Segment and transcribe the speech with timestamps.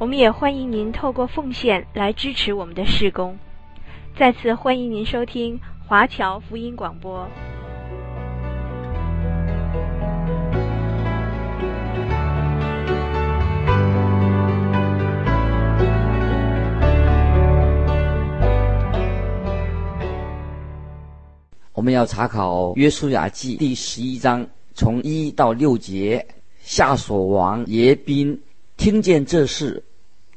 [0.00, 3.36] 我们也欢迎您透过奉献来支持我们的事工。
[4.16, 7.28] 再次欢迎您收听华侨福音广播。
[21.72, 26.24] 我们要查考《约书亚记》第十一章，从一到六节。
[26.60, 28.40] 夏所王耶宾
[28.76, 29.82] 听见这事，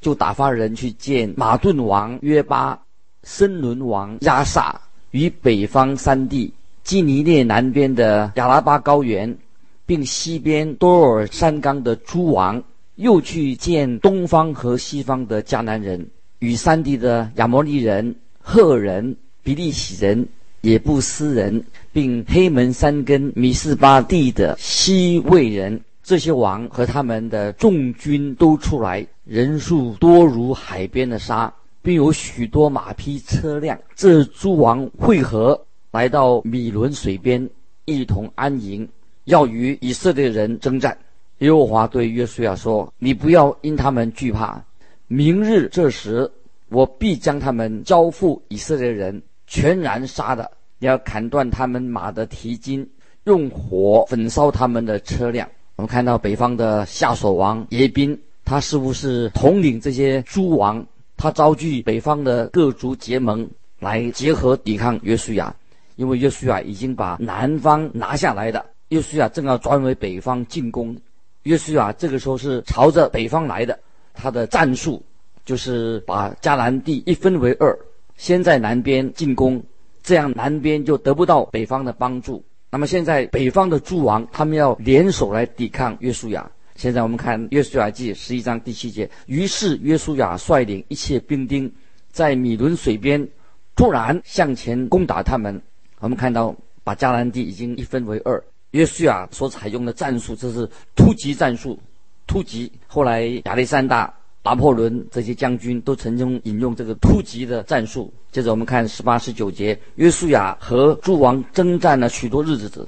[0.01, 2.77] 就打发人去见马顿王约巴。
[3.23, 6.51] 森伦王亚萨与北方三地、
[6.83, 9.37] 基尼列南边的亚拉巴高原，
[9.85, 12.63] 并西边多尔山冈的诸王，
[12.95, 16.07] 又去见东方和西方的迦南人，
[16.39, 20.27] 与山地的亚摩利人、赫人、比利洗人、
[20.61, 25.79] 也布斯人，并黑门山根米斯巴地的西魏人。
[26.03, 31.53] 这些王和他们的众军都出来，人数多如海边的沙。
[31.83, 37.49] 并有许多马匹车辆，这诸王会合，来到米伦水边，
[37.85, 38.87] 一同安营，
[39.23, 40.95] 要与以色列人争战。
[41.39, 44.63] 耶和华对约书亚说：“你不要因他们惧怕，
[45.07, 46.31] 明日这时，
[46.69, 50.51] 我必将他们交付以色列人，全然杀的。
[50.77, 52.87] 你要砍断他们马的蹄筋，
[53.23, 55.49] 用火焚烧他们的车辆。”
[55.81, 58.15] 我们看到北方的夏琐王耶宾，
[58.45, 60.85] 他似乎是统领这些诸王。
[61.17, 63.49] 他召集北方的各族结盟
[63.79, 65.51] 来结合抵抗约书亚，
[65.95, 70.95] 因为约书亚已经把南方拿下来的，约书亚正要转为北方进攻。
[71.43, 73.79] 约书亚这个时候是朝着北方来的，
[74.13, 75.01] 他的战术
[75.43, 77.75] 就是把迦南地一分为二，
[78.17, 79.59] 先在南边进攻，
[80.03, 82.43] 这样南边就得不到北方的帮助。
[82.73, 86.49] 那么现在北方的诸王他们要联手来抵抗约书亚。
[86.75, 89.07] 现在我们看《约书亚记》十一章第七节。
[89.25, 91.69] 于是约书亚率领一切兵丁，
[92.11, 93.27] 在米伦水边
[93.75, 95.61] 突然向前攻打他们。
[95.99, 98.41] 我们看到把迦南地已经一分为二。
[98.71, 101.77] 约书亚所采用的战术，这是突击战术。
[102.25, 102.71] 突击。
[102.87, 104.11] 后来亚历山大、
[104.43, 108.11] 拿破仑这些将军都曾经引用这个突击的战术。
[108.31, 109.77] 接着我们看十八、十九节。
[109.95, 112.87] 约书亚和诸王征战了许多日子，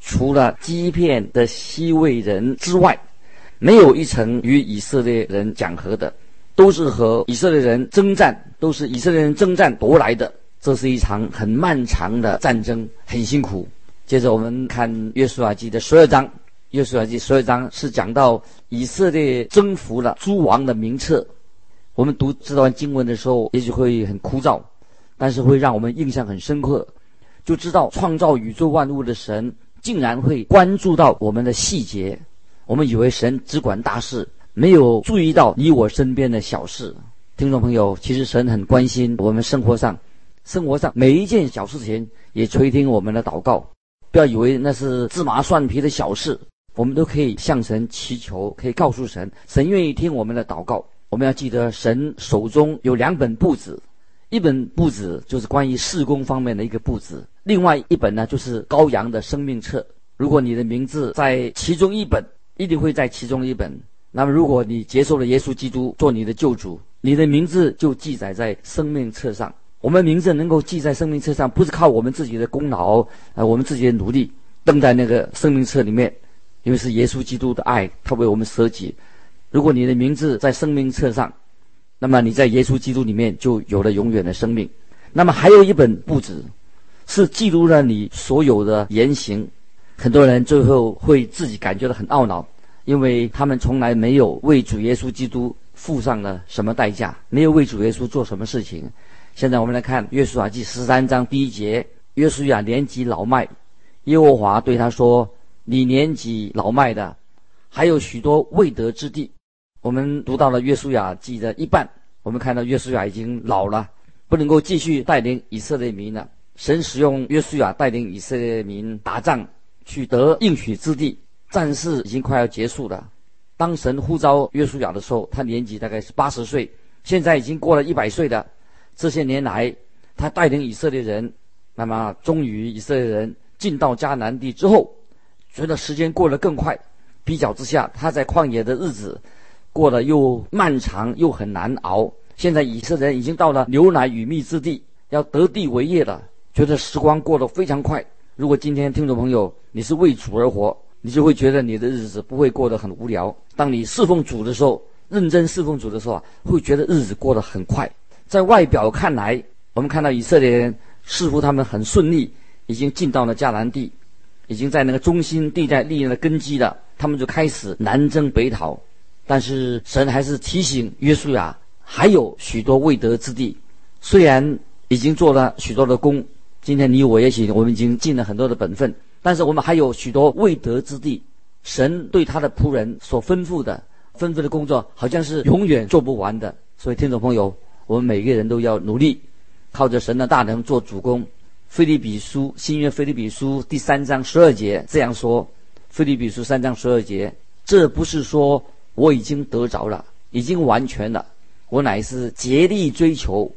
[0.00, 2.98] 除了欺骗的西魏人之外。
[3.62, 6.10] 没有一城与以色列人讲和的，
[6.54, 10.32] 都是和以色列人征战，都是以色列人征战夺来的。
[10.62, 13.68] 这是一场很漫长的战争，很辛苦。
[14.06, 16.26] 接着我们看约书亚记的十二章，
[16.70, 21.26] 约书亚记十二章是讲到以色列征服了诸王的名册。
[21.96, 24.60] 我们读这段经文的时候，也许会很枯燥，
[25.18, 26.86] 但是会让我们印象很深刻，
[27.44, 32.16] 就知道创造宇宙万物的神竟然会关注到我们的细节。
[32.66, 36.94] 我们以为神只管大事，没有注意到你我身边的小事。
[37.36, 39.98] 听众朋友，其实神很关心我们生活上，
[40.44, 43.68] 生活上每一件小事情也垂听我们的祷告。
[44.12, 46.38] 不要以为那是芝麻蒜皮的小事，
[46.74, 50.84] 我们都可以向神祈求，可以告诉神，神愿意听我们的祷告。
[51.08, 53.82] 我们要记得，神手中有两本簿子，
[54.28, 59.84] 一本簿子就是关于事工方面的一个簿子，另外一本呢就是羔羊的生命册。
[60.16, 62.24] 如果你的名字在其中一本，
[62.56, 63.72] 一定会在其中一本。
[64.12, 69.52] 那么，如果你接受了耶稣基督做你的救主，你的名字就记载在生命册上。
[69.80, 73.04] 我们名字能够记在生命册上，不是靠我们自己的功劳，
[73.34, 74.30] 呃，我们自己的努力
[74.62, 76.14] 登在那个生命册里面，
[76.62, 78.94] 因为是耶稣基督的爱，他为我们舍己。
[79.50, 81.32] 如果你的名字在生命册上，
[81.98, 84.68] 那么你在耶稣基督里面就有了永远的生命。
[85.12, 86.44] 那么还有一本簿子，
[87.06, 89.46] 是记录了你所有的言行。
[89.96, 92.46] 很多人最后会自己感觉到很懊恼，
[92.84, 98.88] 因为他们从来没有为主耶稣基督付上了什么代价，没有为主耶稣做什么事情。
[99.34, 103.48] 现在我们来看《约书亚记》十三章第一节：约书亚年纪老迈，
[104.04, 105.28] 耶和华对他说
[105.70, 107.16] ：“你年纪老迈的，
[107.68, 109.30] 还有许多未得之地。”
[109.82, 111.88] 我们读到了《约书亚记》的一半，
[112.24, 113.88] 我们看到约书亚已经老了，
[114.26, 116.28] 不能够继续带领以色列民了。
[116.56, 119.46] 神使用约书亚带领以色列民打仗。
[119.84, 121.16] 取得应许之地，
[121.50, 123.08] 战事已经快要结束了。
[123.56, 126.68] 当神呼召约书亚的时候，他年纪大概是八十岁，
[127.04, 128.44] 现在已经过了一百岁了。
[128.96, 129.72] 这些年来，
[130.16, 131.32] 他带领以色列人，
[131.76, 134.92] 那么终于以色列人进到迦南地之后，
[135.52, 136.78] 觉得时间过得更快。
[137.22, 139.20] 比较之下，他在旷野的日子
[139.72, 142.10] 过得又漫长又很难熬。
[142.36, 146.22] 现在以色列人已经到了牛奶与蜜之地，要得地为业了，
[146.54, 148.04] 觉得时光过得非常快。
[148.36, 153.34] 如果今天听众朋友你是为主而活，你就会觉得你的日子不会过得很无聊。
[153.54, 157.88] 当你侍奉主的时候，认真侍奉主的时候啊，会觉得日子过得很快。
[158.26, 159.42] 在外表看来，
[159.74, 160.74] 我们看到以色列人
[161.04, 162.32] 似乎他们很顺利，
[162.66, 163.92] 已经进到了迦南地，
[164.50, 166.76] 已经在那个中心地带立了根基了。
[166.98, 168.78] 他们就开始南征北讨，
[169.26, 173.56] 但是神还是提醒约书亚，还有许多未得之地。
[174.00, 174.58] 虽然
[174.88, 176.22] 已经做了许多的工，
[176.60, 178.92] 今天你我也许我们已经尽了很多的本分，
[179.22, 181.22] 但是我们还有许多未得之地。
[181.62, 183.80] 神对他的仆人所吩咐的、
[184.18, 186.52] 吩咐的工作，好像是永远做不完的。
[186.76, 187.54] 所以，听众朋友。
[187.86, 189.20] 我们每个人都要努力，
[189.72, 191.26] 靠着神的大能做主工。
[191.70, 195.48] 腓立比书新约腓立比书第三章十二节这样说：
[195.88, 197.32] 腓立比书三章十二节，
[197.64, 198.60] 这不是说
[198.96, 201.24] 我已经得着了，已经完全了，
[201.68, 203.48] 我乃是竭力追求，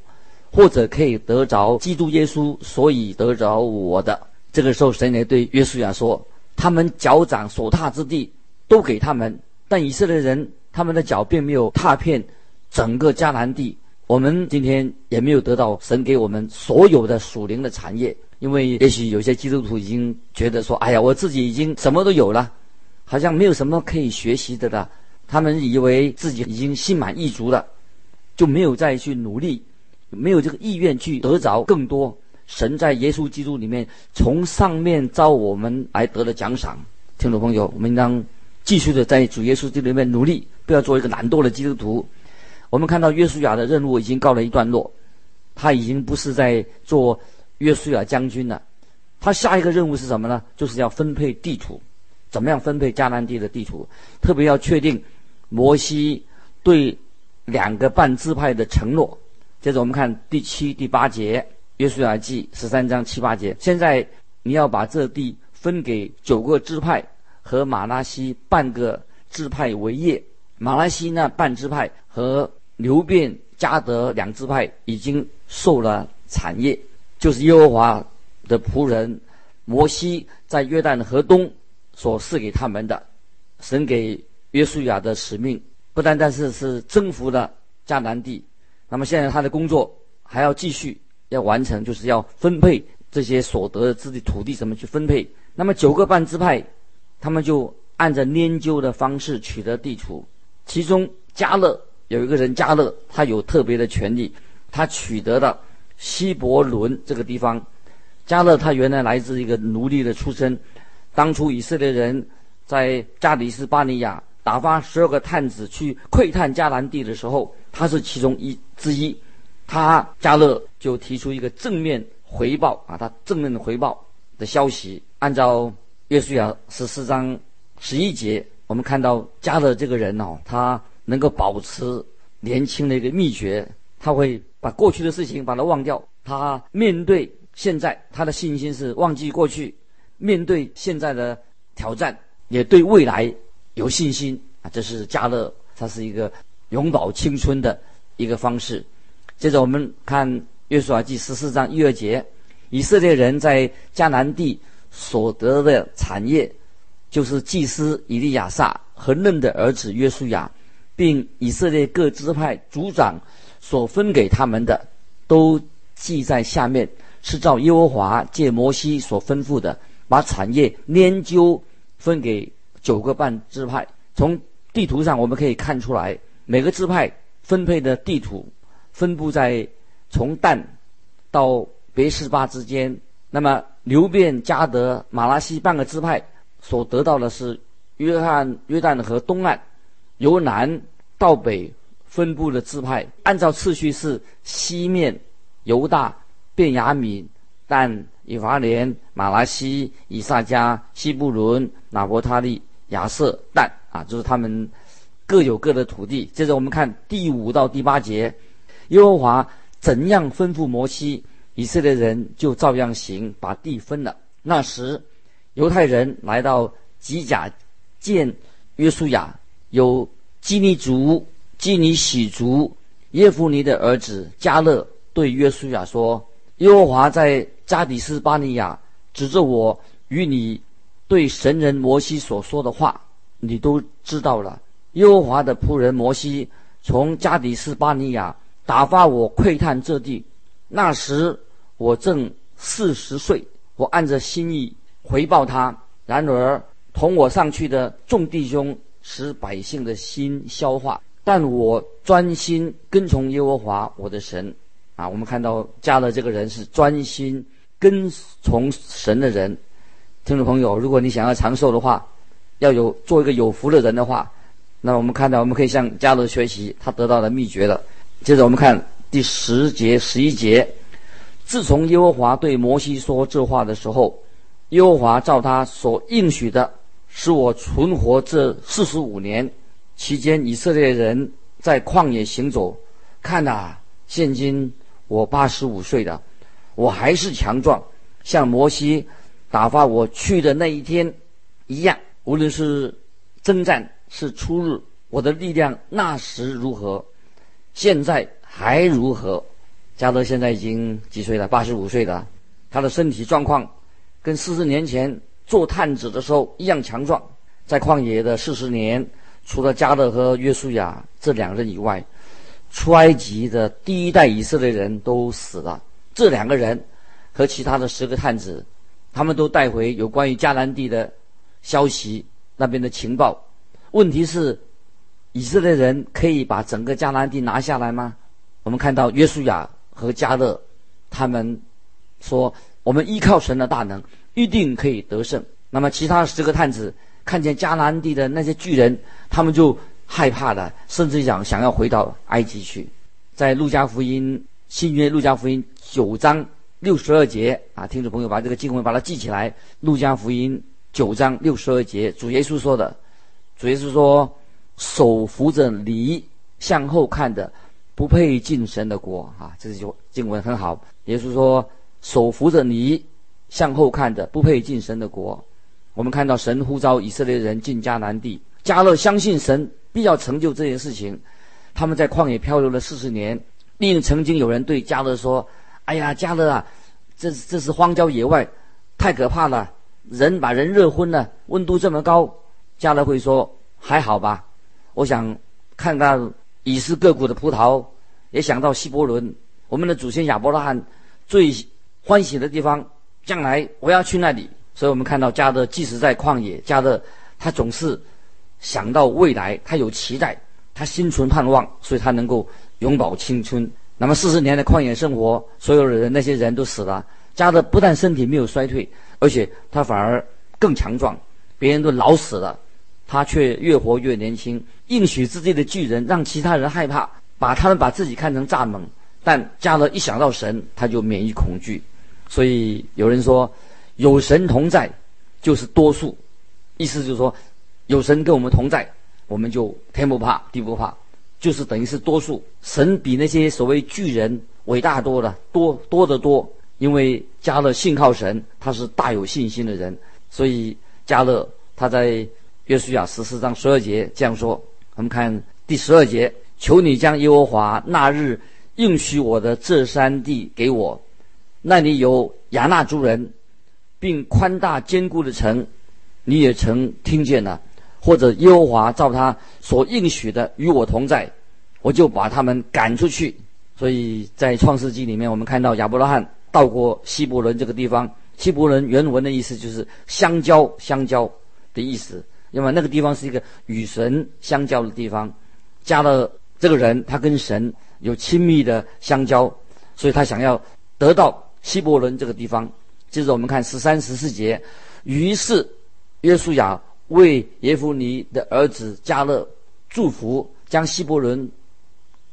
[0.51, 4.27] 或者可以得着基督耶稣，所以得着我的。
[4.51, 6.24] 这个时候，神也对约书亚说：
[6.56, 8.31] 他们脚掌所踏之地
[8.68, 12.24] 都给他们，但以色列人他们的脚并没有踏遍
[12.69, 13.75] 整个迦南地。
[14.13, 22.51] 我们今天也没有得到神给我们所有的属灵的产业，因为也许有些基督徒已经觉得说：“哎呀，我自己已经什么都有了，
[23.06, 24.88] 好像没有什么可以学习的了。”
[25.27, 27.65] 他们以为自己已经心满意足了，
[28.38, 29.63] 就没有再去努力，
[30.12, 32.15] 没有这个意愿去得着更多。
[32.45, 36.77] 神在耶稣基督里面从上面召我们来得了奖赏。
[37.18, 38.24] 听众朋友，我们应当
[38.63, 42.07] 继续的在主耶稣基督里面努力，不要做一个懒惰的基督徒。
[42.74, 44.92] 我们看到约书亚的任务已经告了一段落，
[45.54, 47.20] 他已经不是在做
[47.60, 48.60] 约书亚将军了。
[49.22, 50.42] 他下一个任务是什么呢？
[50.58, 51.80] 就是要分配地图，
[52.31, 53.88] 怎么样分配迦南地的地图？
[54.24, 55.00] 特别要确定
[55.50, 56.25] 摩西
[56.64, 56.98] 对
[57.46, 59.16] 两个半支派的承诺。
[59.62, 61.46] 接着我们看第七、第八节，
[61.78, 63.56] 约书亚记十三章七八节。
[63.60, 64.04] 现在
[64.42, 67.06] 你要把这地分给九个支派
[67.44, 69.00] 和玛拉西半个
[69.30, 70.24] 支派为业。
[70.58, 72.50] 玛拉西那半支派和
[72.84, 76.78] 流便、迦得两支派已经受了产业，
[77.18, 78.06] 就是耶和华
[78.50, 79.18] 的仆人
[79.64, 81.50] 摩西在约旦河东
[81.96, 83.02] 所赐给他们的。
[83.62, 84.22] 神给
[84.52, 85.60] 约书亚的使命
[85.94, 87.50] 不单单是是征服了
[87.88, 88.44] 迦南地，
[88.90, 89.90] 那么现在他的工作
[90.22, 91.00] 还要继续
[91.30, 95.26] 要完成，就是要分配这些所得的之地土地，怎么去分配？
[95.56, 96.62] 那么九个半支派，
[97.22, 100.26] 他们就按照拈阄的方式取得地土，
[100.66, 101.80] 其中迦勒。
[102.13, 104.31] 有一个人加勒，他有特别的权利，
[104.71, 105.60] 他取得了
[105.98, 107.60] 希伯伦这个地方。
[108.27, 110.57] 加勒他原来来自一个奴隶的出身，
[111.15, 112.24] 当初以色列人
[112.68, 119.18] 在加里斯巴尼亚打发十二个探子去窥探迦南地的时候，他是其中一之一。
[119.65, 124.06] 他加勒就提出一个正面回报啊，他正面的回报
[124.38, 125.74] 的消息，按照
[126.10, 127.36] 约书亚十四章
[127.79, 130.79] 十一节，我们看到加勒这个人哦，他。
[131.05, 132.03] 能够保持
[132.39, 133.67] 年轻的一个秘诀，
[134.00, 136.01] 他会把过去的事情把它忘掉。
[136.24, 139.74] 他面对现在，他的信心是忘记过去，
[140.17, 141.38] 面对现在的
[141.75, 142.17] 挑战，
[142.48, 143.33] 也对未来
[143.74, 144.69] 有信心啊！
[144.72, 146.31] 这是加勒，他是一个
[146.69, 147.79] 永葆青春的
[148.17, 148.83] 一个方式。
[149.38, 152.25] 接着我们看约书亚记十四章一二节，
[152.69, 154.57] 以色列人在迦南地
[154.89, 156.50] 所得的产业，
[157.10, 160.50] 就是祭司以利亚撒和嫩的儿子约书亚。
[160.96, 163.20] 并以色列各支派族长
[163.60, 164.88] 所分给他们的，
[165.28, 165.60] 都
[165.96, 166.88] 记在下面，
[167.22, 171.62] 是照耶和华借摩西所吩咐的，把产业拈阄
[171.98, 173.88] 分给九个半支派。
[174.16, 174.40] 从
[174.72, 178.48] 地图上我们可以看出来，每个支派分配的地土
[178.92, 179.68] 分布在
[180.10, 180.78] 从但
[181.32, 182.96] 到别是巴之间。
[183.32, 186.24] 那么流便、迦得、玛拉西半个支派
[186.62, 187.60] 所得到的是
[187.98, 189.60] 约翰约旦河东岸。
[190.24, 190.82] 由南
[191.18, 191.70] 到北
[192.06, 195.20] 分布的支派，按照次序是西面
[195.65, 196.18] 犹大、
[196.56, 197.25] 便雅悯、
[197.68, 204.70] 但、以法莲、马拉西、以萨迦、西布伦、拿伯他利、亚设、但啊，就是他们
[205.25, 206.25] 各有各的土地。
[206.27, 208.34] 接着我们看第五到第八节，
[208.88, 209.46] 耶和华
[209.82, 211.22] 怎样吩咐摩西，
[211.56, 214.15] 以色列人就照样行，把地分了。
[214.42, 215.01] 那时
[215.56, 217.51] 犹太人来到吉甲
[218.00, 218.34] 见
[218.77, 219.38] 约书亚。
[219.74, 220.08] 有
[220.39, 221.25] 基尼族、
[221.58, 222.72] 基尼喜族、
[223.12, 226.24] 耶夫尼的儿子迦勒对约书亚说
[226.58, 228.80] ：“耶和华在加底斯巴尼亚
[229.15, 229.77] 指着我
[230.10, 230.62] 与你
[231.08, 233.01] 对神人摩西所说的话，
[233.39, 234.62] 你都知道了。
[234.92, 236.48] 耶和华的仆人摩西
[236.84, 238.36] 从加底斯巴尼亚
[238.68, 240.24] 打发我窥探这地，
[240.68, 241.36] 那时
[241.77, 243.44] 我正四十岁，
[243.75, 245.75] 我按着心意回报他。
[246.06, 246.63] 然而
[246.94, 254.53] 同我上去的众弟兄使百姓的心消化。”但我专心跟从耶和华我的神，
[254.95, 257.45] 啊，我们看到加勒这个人是专心
[257.79, 259.55] 跟从神的人。
[260.25, 262.05] 听众朋友，如果你想要长寿的话，
[262.60, 264.29] 要有做一个有福的人的话，
[264.81, 267.81] 那我们看到我们可以向加勒学习他得到的秘诀了。
[268.22, 270.67] 接着我们看第十节、十一节，
[271.45, 274.17] 自从耶和华对摩西说这话的时候，
[274.69, 276.69] 耶和华照他所应许的，
[277.15, 279.50] 使我存活这四十五年。
[279.96, 282.75] 期间，以色列人在旷野行走，
[283.22, 283.77] 看呐，
[284.08, 284.74] 现今
[285.08, 286.22] 我八十五岁了，
[286.74, 287.82] 我还是强壮，
[288.24, 289.08] 像摩西
[289.51, 291.13] 打发我去的那一天
[291.67, 291.96] 一样。
[292.24, 292.93] 无论是
[293.43, 297.05] 征战是出入，我的力量那时如何，
[297.75, 299.46] 现在还如何？
[299.96, 301.48] 加德现在已经几岁了？
[301.48, 302.27] 八十五岁了，
[302.72, 303.70] 他的身体状况
[304.24, 307.22] 跟四十年前做探子的时候一样强壮，
[307.66, 309.06] 在旷野的四十年。
[309.46, 312.02] 除了迦勒和约书亚这两人以外，
[312.72, 315.84] 出埃及的第一代以色列人都死了。
[316.14, 316.82] 这两个人
[317.34, 318.66] 和其他的十个探子，
[319.12, 321.12] 他们都带回有关于迦南地的
[321.62, 323.38] 消息，那边的情报。
[323.92, 324.58] 问题是，
[325.34, 328.16] 以色列人可以把整个迦南地拿下来吗？
[328.64, 330.58] 我们看到约书亚和迦勒，
[331.10, 331.62] 他们
[332.22, 334.02] 说：“我们依靠神的大能，
[334.34, 336.94] 一定可以得胜。”那么其他十个探子。
[337.25, 339.00] 看见迦南地的那些巨人，
[339.30, 342.86] 他们就害怕了，甚至想想要回到埃及去。
[343.34, 346.46] 在路加福音新约路加福音九章
[346.82, 349.56] 六十二节啊，听众朋友把这个经文把它记起来。
[349.80, 350.62] 路加福音
[350.92, 352.94] 九章六十二节，主耶稣说的，
[353.58, 354.30] 主耶稣说
[354.75, 356.22] ：“手扶着犁
[356.60, 357.50] 向后看的，
[357.96, 360.86] 不配进神的国。”啊，这句经文很好。
[361.06, 361.66] 耶稣说
[362.04, 363.02] ：“手扶着犁
[363.53, 365.39] 向后看的，不配进神的国。”
[365.93, 371.22] 我们看到神呼召以色列人进迦南地，迦勒相信神必要成就这件事情。
[371.75, 373.39] 他们在旷野漂流了四十年，
[373.77, 375.48] 另曾经有人对迦勒说
[375.86, 376.65] ：“哎呀，迦勒啊，
[377.15, 378.48] 这这是荒郊野外，
[378.98, 379.72] 太可怕了，
[380.10, 382.33] 人把人热昏了，温度这么高。”
[382.79, 384.43] 迦勒会说：“还好吧，
[384.95, 385.38] 我想
[385.77, 386.31] 看到
[386.63, 387.86] 已是各国的葡萄，
[388.31, 389.36] 也想到希伯伦，
[389.69, 390.83] 我们的祖先亚伯拉罕
[391.27, 391.53] 最
[392.03, 392.83] 欢喜的地方，
[393.25, 397.00] 将来我要去那里。”所以我们看到加勒，即使在旷野，加勒
[397.38, 398.00] 他总是
[398.60, 400.36] 想到未来，他有期待，
[400.74, 402.48] 他心存盼望，所以他能够
[402.80, 403.70] 永葆青春。
[404.00, 408.89] 那么四十年的旷野生活，所有的人那些人都死了，加勒不但身体没有衰退，
[409.20, 410.25] 而且他反而
[410.58, 411.15] 更强壮。
[411.60, 412.60] 别人都老死了，
[413.08, 414.62] 他却越活越年轻。
[414.88, 418.82] 应许自己的巨人让其他人害怕，把他们把自己看成蚱蜢，
[419.24, 421.80] 但加勒一想到神，他就免于恐惧。
[422.34, 423.52] 所以有人说。
[423.98, 424.92] 有神同在，
[425.40, 426.18] 就是多数。
[426.78, 427.32] 意思就是说，
[427.86, 428.92] 有神跟我们同在，
[429.28, 430.92] 我们就天不怕地不怕，
[431.40, 432.44] 就是等于是多数。
[432.63, 436.52] 神比那些所谓巨人伟大多了，多多得多。
[436.80, 439.96] 因为加勒信靠神，他是大有信心的人，
[440.32, 440.75] 所以
[441.06, 442.28] 加勒他在
[442.66, 444.60] 约书亚十四章十二节这样说。
[444.96, 448.42] 我们看第十二节：求你将耶和华那日
[448.78, 451.00] 应许我的这山地给我，
[451.63, 453.34] 那里有亚衲诸人。
[454.03, 455.65] 并宽大坚固的城，
[456.25, 457.62] 你也曾听见了，
[458.01, 461.32] 或者耶和华照他所应许的与我同在，
[461.82, 463.34] 我就把他们赶出去。
[463.77, 468.13] 所以在创世纪里面，我们看到亚伯拉罕到过希伯伦这个地方。
[468.36, 471.32] 希伯伦原文的意思就是相交、相交
[471.74, 475.34] 的意思，因为那个地方是一个与神相交的地方。
[475.82, 476.29] 加勒
[476.60, 479.50] 这个人，他跟神有亲密的相交，
[479.96, 480.62] 所以他想要
[480.98, 482.72] 得到希伯伦这个地方。
[483.10, 484.62] 接着我们看十三、十四节，
[485.03, 485.67] 于是
[486.22, 489.48] 约书亚为耶孚尼的儿子加勒
[489.89, 491.50] 祝福，将希伯伦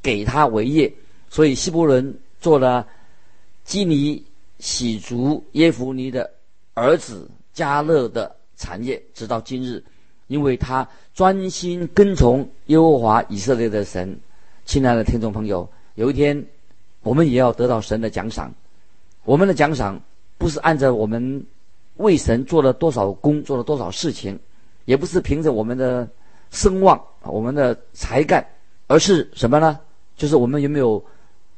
[0.03, 0.91] 给他为业，
[1.29, 2.87] 所以希伯伦做了
[3.65, 4.25] 基尼
[4.59, 6.31] 洗族耶孚尼的
[6.73, 9.85] 儿子加勒的产业，直到今日，
[10.29, 14.19] 因为他专心跟从耶和华以色列的神。
[14.65, 16.43] 亲爱的听众朋友，有一天
[17.03, 18.51] 我们也要得到神的奖赏，
[19.25, 20.01] 我们的奖赏。
[20.39, 21.45] 不是按照我们
[21.97, 24.39] 为神做了多少功，做了多少事情，
[24.87, 26.09] 也不是凭着我们的
[26.51, 28.43] 声望、我们的才干，
[28.87, 29.79] 而是什么呢？
[30.17, 31.05] 就是我们有没有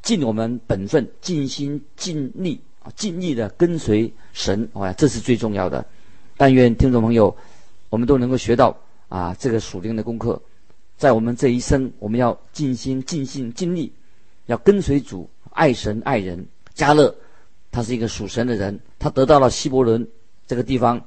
[0.03, 5.87] 尽我们本分，尽心尽力啊，尽力的跟随神，啊，这是最重要的。
[6.37, 7.33] 但愿听众朋友，
[7.89, 8.77] 我们都能够学到
[9.09, 10.43] 啊，这个属灵的功课，
[10.97, 13.93] 在我们这一生，我们要尽心、尽心、尽力，
[14.47, 16.45] 要跟随主，爱神爱人。
[16.75, 17.15] 加勒，
[17.73, 20.07] 他是一个属神的人，他得到了希伯伦
[20.47, 21.03] 这个地方，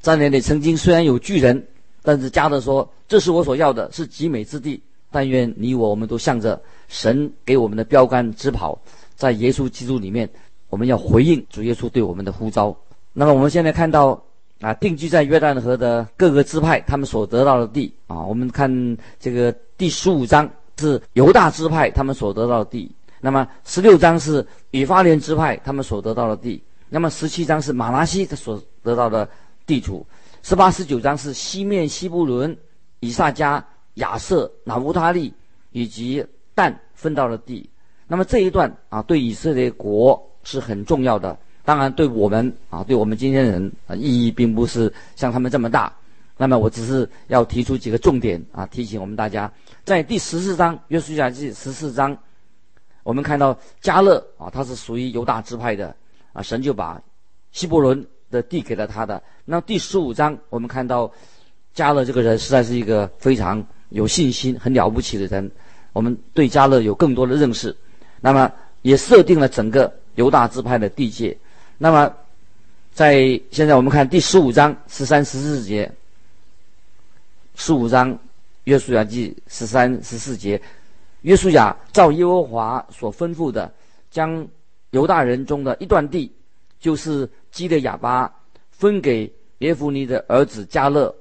[0.00, 1.66] 在那里曾经虽然有巨人，
[2.02, 8.78] 但是迦德说：“这是我所要的，是极美之地。”但愿你我，我们都向着神给我们的标杆直跑，
[9.16, 10.28] 在耶稣基督里面，
[10.68, 12.76] 我们要回应主耶稣对我们的呼召。
[13.14, 14.22] 那么我们现在看到
[14.60, 18.68] 啊，定居在约旦河的各个支派，他们所得到的地啊，我们看
[19.18, 29.28] 这个第十五章是犹大支派他们所得到的地，那么十六章是以法莲支派他们所得到的地，那么十七章是玛拿西他所得到的
[29.66, 30.06] 地图，
[30.42, 32.56] 十八、十九章是西面西布伦、
[33.00, 33.62] 以萨迦。
[33.98, 35.34] 亚设、拿乌他利
[35.72, 37.68] 以及但分到了地，
[38.06, 41.36] 那么这一段啊，对以色列国是很重要的。
[41.64, 45.92] 当然，对我们啊，对我们今天人啊，意义并不是像他们这么大。
[46.36, 49.52] 那么，我只是要提出几个重点啊，提醒我们大家，
[49.84, 52.16] 在第十四章《约书亚记》十四章，
[53.08, 55.96] 我们看到加勒啊，他是属于犹大支派的
[56.34, 57.00] 啊，神就把
[57.52, 59.22] 希伯伦的地给了他的。
[59.46, 61.10] 那第十五章，我们看到
[61.72, 63.64] 加勒这个人实在是一个非常。
[63.88, 65.50] 有信心、很了不起的人，
[65.94, 67.74] 我们对加勒有更多的认识。
[68.20, 71.34] 那么也设定了整个犹大支派的地界。
[71.78, 72.14] 那么
[72.92, 75.90] 在现在我们看第十五章十三、十四节。
[77.54, 78.18] 十五章
[78.64, 80.60] 约书亚记十三、十四节，
[81.22, 83.72] 约书亚照耶和华所吩咐的，
[84.10, 84.46] 将
[84.90, 86.32] 犹大人中的一段地，
[86.80, 88.32] 就是基的亚巴，
[88.70, 91.14] 分给耶夫尼的儿子加勒。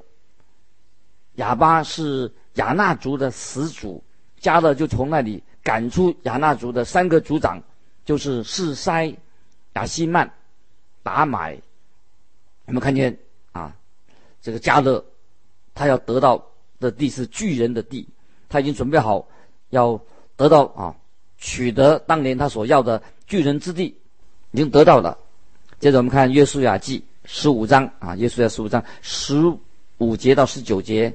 [1.36, 2.32] 亚巴是。
[2.58, 4.04] 亚衲族的始祖，
[4.40, 7.62] 加勒就从那里赶出亚衲族的三个族长，
[8.04, 9.16] 就是示筛、
[9.74, 10.28] 亚希曼、
[11.04, 11.56] 达买。
[12.66, 13.16] 我们看见
[13.52, 13.72] 啊，
[14.42, 15.06] 这个加勒，
[15.76, 16.44] 他要得到
[16.80, 18.10] 的地是巨人的地，
[18.50, 19.24] 他已经准备好
[19.70, 20.00] 要
[20.36, 20.96] 得到啊，
[21.38, 23.96] 取得当年他所要的巨人之地，
[24.52, 25.18] 已经得到了。
[25.80, 29.36] 接着我们看约书亚记十五章啊，约书亚十五章十
[29.98, 31.14] 五节到十九节。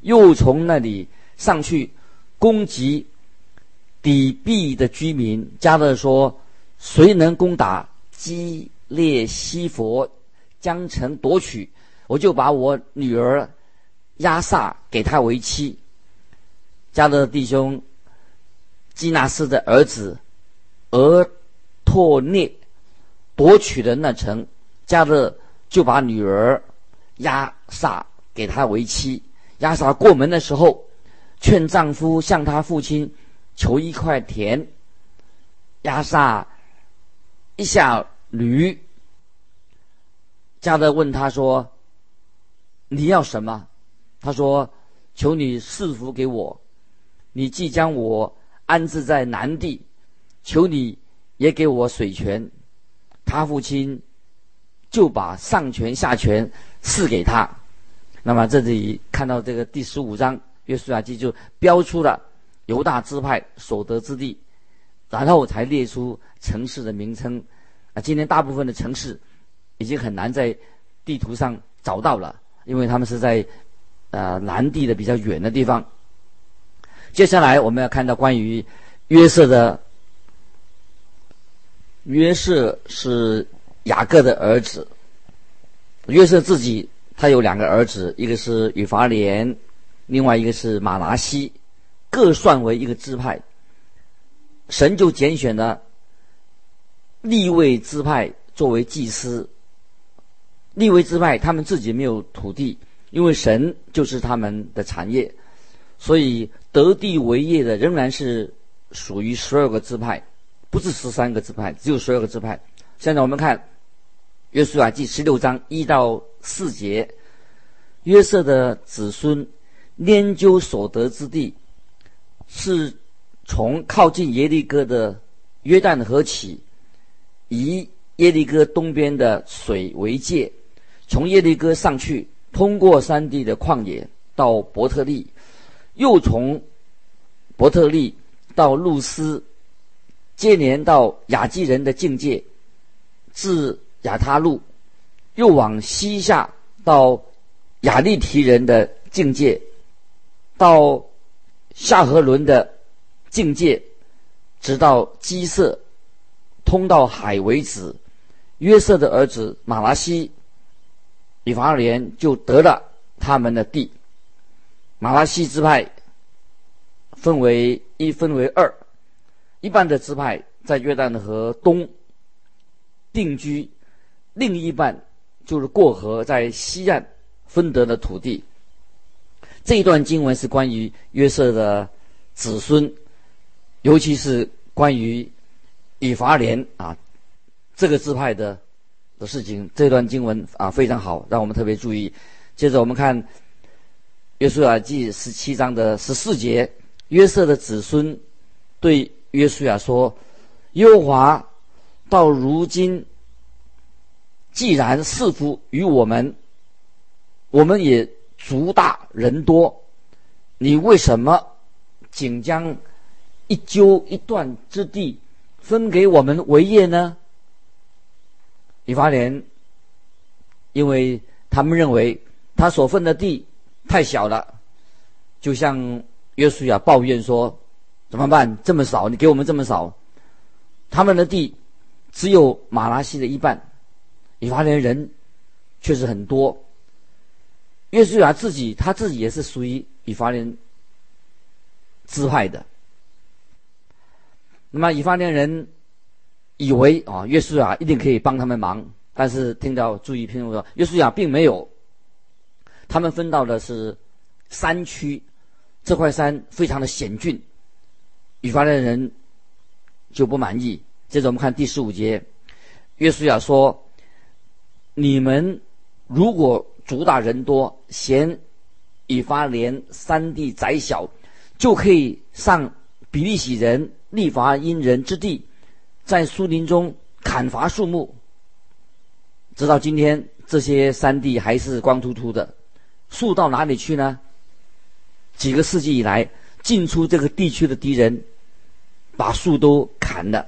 [0.00, 1.92] 又从那里上去
[2.38, 3.06] 攻击
[4.02, 5.48] 底壁的居民。
[5.60, 6.40] 加勒说
[6.80, 10.08] ：“谁能攻打基列西弗，
[10.60, 11.70] 将城夺取，
[12.08, 13.48] 我就把我女儿
[14.16, 15.78] 亚撒给他为妻。”
[16.92, 17.82] 加勒弟兄
[18.94, 20.18] 基纳斯的儿子
[20.90, 21.28] 俄
[21.84, 22.52] 托涅
[23.34, 24.46] 夺取了那城，
[24.84, 25.34] 加勒
[25.68, 26.62] 就把女儿
[27.16, 29.22] 亚萨给他为妻。
[29.58, 30.84] 亚萨过门的时候，
[31.40, 33.14] 劝丈夫向他父亲
[33.56, 34.68] 求一块田。
[35.82, 36.46] 亚萨
[37.56, 38.82] 一下驴，
[40.60, 41.72] 加勒问他说
[42.88, 43.66] ：“你要什么？”
[44.20, 44.70] 他说
[45.16, 46.60] ：“求你赐福给我。
[47.32, 48.34] 你即将我
[48.66, 49.80] 安置在南地，
[50.42, 50.96] 求你
[51.36, 52.50] 也给我水泉。”
[53.24, 54.00] 他父亲
[54.90, 56.50] 就把上泉下泉
[56.82, 57.48] 赐给他。
[58.22, 62.20] 那么这里看到这个第十五章约书亚记就标出了
[62.66, 64.38] 犹大支派所得之地，
[65.08, 67.42] 然后才列出城市的名称。
[67.94, 69.18] 啊，今天大部分的城市
[69.78, 70.56] 已经很难在
[71.04, 73.44] 地图上找到了，因为他们是在
[74.10, 75.84] 呃南地的比较远的地方。
[77.12, 78.64] 接下来我们要看到关于
[79.08, 79.80] 约瑟的，
[82.04, 83.46] 约瑟是
[83.84, 84.86] 雅各的儿子，
[86.06, 86.88] 约瑟自己。
[87.14, 89.54] 他有两个儿子，一个是以法莲，
[90.06, 91.52] 另外一个是马拿西，
[92.10, 93.40] 各算为一个支派。
[94.70, 95.80] 神就拣选了
[97.20, 99.48] 利未支派作为祭司。
[100.74, 102.76] 利未支派他们自己没有土地，
[103.10, 105.32] 因为神就是他们的产业，
[105.98, 108.52] 所以得地为业的仍然是
[108.90, 110.26] 属于十二个支派，
[110.70, 112.60] 不是十三个支派，只有十二个支派。
[112.98, 113.68] 现在我们看。
[114.52, 117.08] 约书亚记十六章一到四节，
[118.02, 119.48] 约瑟的子孙
[119.96, 121.54] 研究所得之地，
[122.48, 122.92] 是
[123.46, 125.18] 从靠近耶利哥的
[125.62, 126.60] 约旦河起，
[127.48, 130.52] 以耶利哥东边的水为界，
[131.08, 135.26] 从耶利哥上去，通过山地的旷野到伯特利，
[135.94, 136.62] 又从
[137.56, 138.14] 伯特利
[138.54, 139.44] 到路斯，
[140.36, 142.42] 接连到亚基人的境界，
[143.32, 143.78] 至。
[144.02, 144.60] 亚他路，
[145.36, 146.52] 又往西下
[146.82, 147.22] 到
[147.82, 149.62] 亚利提人的境界，
[150.56, 151.04] 到
[151.72, 152.68] 夏河伦的
[153.30, 153.80] 境界，
[154.60, 155.78] 直到基色，
[156.64, 157.94] 通到海为止。
[158.58, 160.32] 约瑟的儿子马拉西、
[161.44, 162.82] 以法莲就得了
[163.20, 163.88] 他们的地。
[165.02, 165.84] 马拉西支派
[167.14, 168.72] 分为一，分为二，
[169.60, 171.88] 一半的支派在约旦河东
[173.12, 173.68] 定居，
[174.32, 174.96] 另一半
[175.44, 177.04] 就是过河在西岸
[177.46, 178.44] 分得的土地。
[179.64, 181.88] 这一段经文是关于约瑟的
[182.32, 182.88] 子孙，
[183.80, 185.28] 尤其是关于
[185.98, 186.96] 以法莲啊。
[187.74, 188.56] 这个支派的
[189.18, 192.12] 的事情，这段经文啊非常好，让我们特别注意。
[192.54, 193.20] 接着我们看
[194.42, 196.68] 《约书亚记》十七章的十四节，
[197.10, 198.18] 约瑟的子孙
[198.80, 200.12] 对约书亚说
[200.74, 201.48] ：“耶和华
[202.08, 203.06] 到如今
[204.50, 206.34] 既然赐福于我们，
[207.52, 209.84] 我们也族大人多，
[210.58, 211.46] 你为什么
[212.10, 212.76] 仅将
[213.46, 215.16] 一揪一段之地
[215.60, 217.16] 分给我们为业呢？”
[218.86, 219.40] 以法莲，
[220.72, 222.20] 因为他们认为
[222.56, 223.46] 他所分的地
[223.88, 224.60] 太小了，
[225.40, 226.02] 就像
[226.36, 227.58] 约书亚抱怨说
[228.10, 228.58] ：“怎么办？
[228.62, 229.92] 这么少，你给我们这么少。”
[230.90, 231.54] 他们的地
[232.10, 233.70] 只有马拉西的一半，
[234.38, 235.10] 以法莲人
[235.80, 236.64] 确实很多。
[237.90, 240.56] 约书亚自己，他自己也是属于以法莲
[242.06, 242.64] 支派的。
[244.70, 245.68] 那么以法莲人。
[246.58, 251.68] 以为啊，约书亚一定可以帮他们忙，但是听到注意听说，约书亚并没有。
[252.92, 253.96] 他们分到的是
[254.50, 255.22] 山区，
[255.82, 257.40] 这块山非常的险峻，
[258.42, 259.10] 以法莲人
[260.12, 260.78] 就不满意。
[261.08, 262.22] 接着我们看第十五节，
[262.98, 263.82] 约书亚说
[264.92, 265.62] ：“你们
[266.06, 268.38] 如果主打人多，嫌
[269.06, 271.08] 以法莲山地窄小，
[271.56, 272.74] 就可以上
[273.10, 275.46] 比利洗人利乏音人之地。”
[276.04, 278.14] 在树林中砍伐树木，
[279.56, 282.54] 直到今天，这些山地还是光秃秃的，
[283.12, 284.18] 树到哪里去呢？
[285.36, 286.28] 几个世纪以来，
[286.62, 288.24] 进出这个地区的敌人，
[289.16, 290.46] 把树都砍了。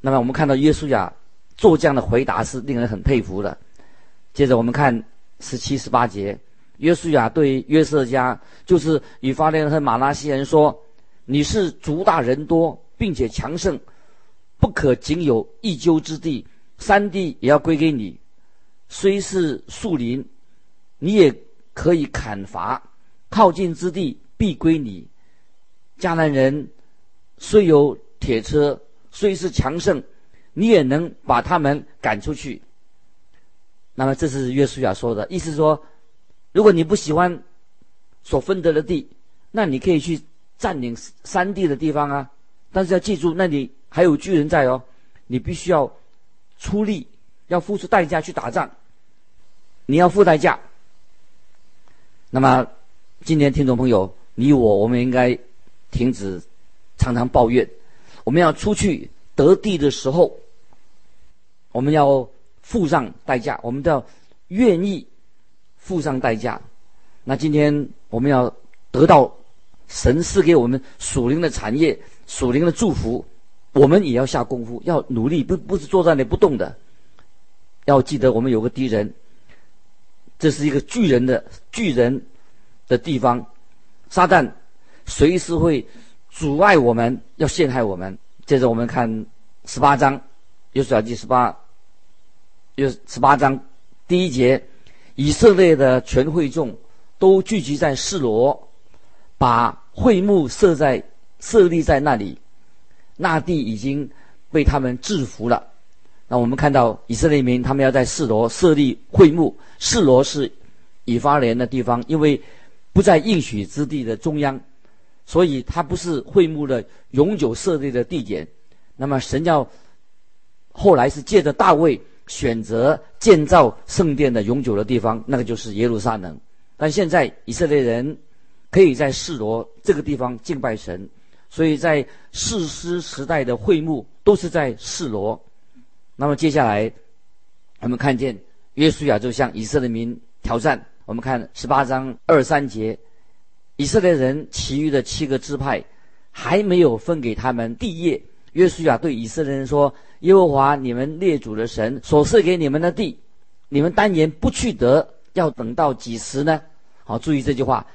[0.00, 1.12] 那么，我们看到约书亚
[1.56, 3.58] 做这样的回答是令人很佩服的。
[4.32, 5.04] 接着，我们看
[5.40, 6.38] 十七、十八节，
[6.78, 10.78] 约书亚对约瑟家，就是以法莲和马拉西人说
[11.26, 13.78] ：“你是族大人多，并且强盛。”
[14.58, 16.46] 不可仅有一阄之地，
[16.78, 18.16] 山地也要归给你。
[18.88, 20.24] 虽是树林，
[20.98, 21.34] 你也
[21.76, 22.80] 可以砍伐；
[23.28, 25.06] 靠近之地必归你。
[26.00, 26.70] 迦南人
[27.36, 30.02] 虽有铁车，虽是强盛，
[30.54, 32.62] 你也能把他们赶出去。
[33.94, 35.84] 那么这是约书亚说的意思说，
[36.52, 37.42] 如果你不喜欢
[38.24, 39.06] 所分得的地，
[39.50, 40.18] 那你可以去
[40.56, 42.30] 占领山地的地方啊。
[42.72, 43.70] 但是要记住，那里。
[43.88, 44.82] 还有巨人在哦，
[45.26, 45.90] 你必须要
[46.58, 47.06] 出力，
[47.48, 48.68] 要付出代价去打仗，
[49.86, 50.58] 你要付代价。
[52.30, 52.66] 那么，
[53.24, 55.38] 今天听众朋友，你我我们应该
[55.90, 56.42] 停止
[56.98, 57.68] 常常抱怨，
[58.24, 60.36] 我们要出去得地的时候，
[61.72, 62.28] 我们要
[62.62, 64.04] 付上代价，我们都要
[64.48, 65.06] 愿意
[65.76, 66.60] 付上代价。
[67.24, 68.52] 那今天我们要
[68.90, 69.32] 得到
[69.88, 73.24] 神赐给我们属灵的产业、属灵的祝福。
[73.72, 76.74] 我们也要下功夫，要努力，不不是坐在那里不动的。
[77.84, 79.12] 要记得，我们有个敌人，
[80.38, 82.20] 这是一个巨人的巨人
[82.88, 83.44] 的地方，
[84.08, 84.50] 撒旦
[85.06, 85.86] 随时会
[86.30, 88.16] 阻碍我们，要陷害我们。
[88.44, 89.26] 接着我们看
[89.64, 90.20] 十八章，
[90.72, 91.56] 约书亚记十八，
[92.76, 93.58] 约十八章
[94.06, 94.62] 第一节，
[95.14, 96.76] 以色列的全会众
[97.18, 98.68] 都聚集在示罗，
[99.38, 101.02] 把会幕设在
[101.40, 102.38] 设立在那里。
[103.16, 104.08] 那地已经
[104.50, 105.66] 被他们制服了。
[106.28, 109.56] 那我们看到以色列民，他们要在示罗设立会幕。
[109.78, 110.50] 示罗是
[111.04, 112.40] 以法莲的地方，因为
[112.92, 114.60] 不在应许之地的中央，
[115.24, 118.46] 所以它不是会幕的永久设立的地点。
[118.96, 119.68] 那么神要
[120.72, 126.36] 后来是借着大卫选择建造圣殿的永久的地方，那个就是耶路撒冷。
[126.76, 128.16] 但现在以色列人
[128.70, 131.08] 可以在示罗这个地方敬拜神。
[131.48, 135.40] 所以在士师时代的会幕都是在示罗。
[136.16, 136.90] 那么接下来，
[137.80, 138.36] 我们看见
[138.74, 140.84] 约书亚就向以色列民挑战。
[141.04, 142.98] 我们看十八章二三节，
[143.76, 145.84] 以色列人其余的七个支派
[146.32, 148.20] 还没有分给他们地业。
[148.52, 153.18] 约书亚对以色列人说：“耶和华你们列祖的神所赐给你们的地，
[153.68, 156.60] 你们单言不去得，要等到几时呢？”
[157.04, 157.86] 好，注意这句话，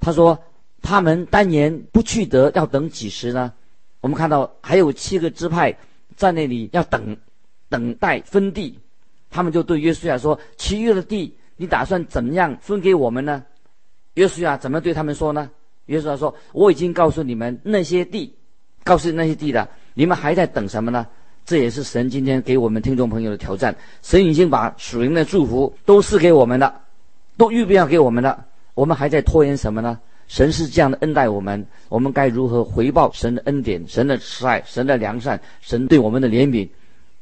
[0.00, 0.38] 他说。
[0.86, 3.54] 他们单言不去得，要等几时呢？
[4.02, 5.74] 我们看到还有七个支派
[6.14, 7.16] 在那里要等，
[7.74, 8.78] 等待分地。
[9.28, 13.44] 他们就对约书亚说：“其余的地，你打算怎么样分给我们呢？”
[14.14, 15.50] 约书亚怎么对他们说呢？
[15.86, 18.32] 约书亚说：“我已经告诉你们那些地，
[18.84, 21.04] 告诉那些地的，你们还在等什么呢？”
[21.44, 23.74] 这也是神今天给我们听众朋友的挑战。
[24.02, 26.82] 神已经把属灵的祝福都赐给我们了，
[27.36, 29.98] 都预备要给我们了，我们还在拖延什么呢？
[30.28, 36.68] 神是这样的恩待我们，我们该如何回报神的恩典、神的慈爱、神的良善、神对我们的怜悯？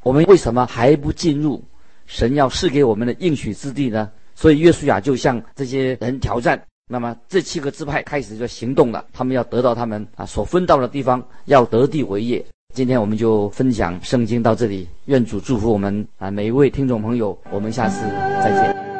[0.03, 1.63] 我们为什么还不进入
[2.07, 4.11] 神要赐给我们的应许之地呢？
[4.35, 6.61] 所以约书亚就向这些人挑战。
[6.91, 12.45] 那么这七个支派开始就行动了，他们要得到他们啊所分到的地方，要得地为业。
[12.75, 18.01] 今天我们就分享圣经到这里，愿主祝福我们啊每一位听众朋友，我们下次
[18.43, 18.92] 再见。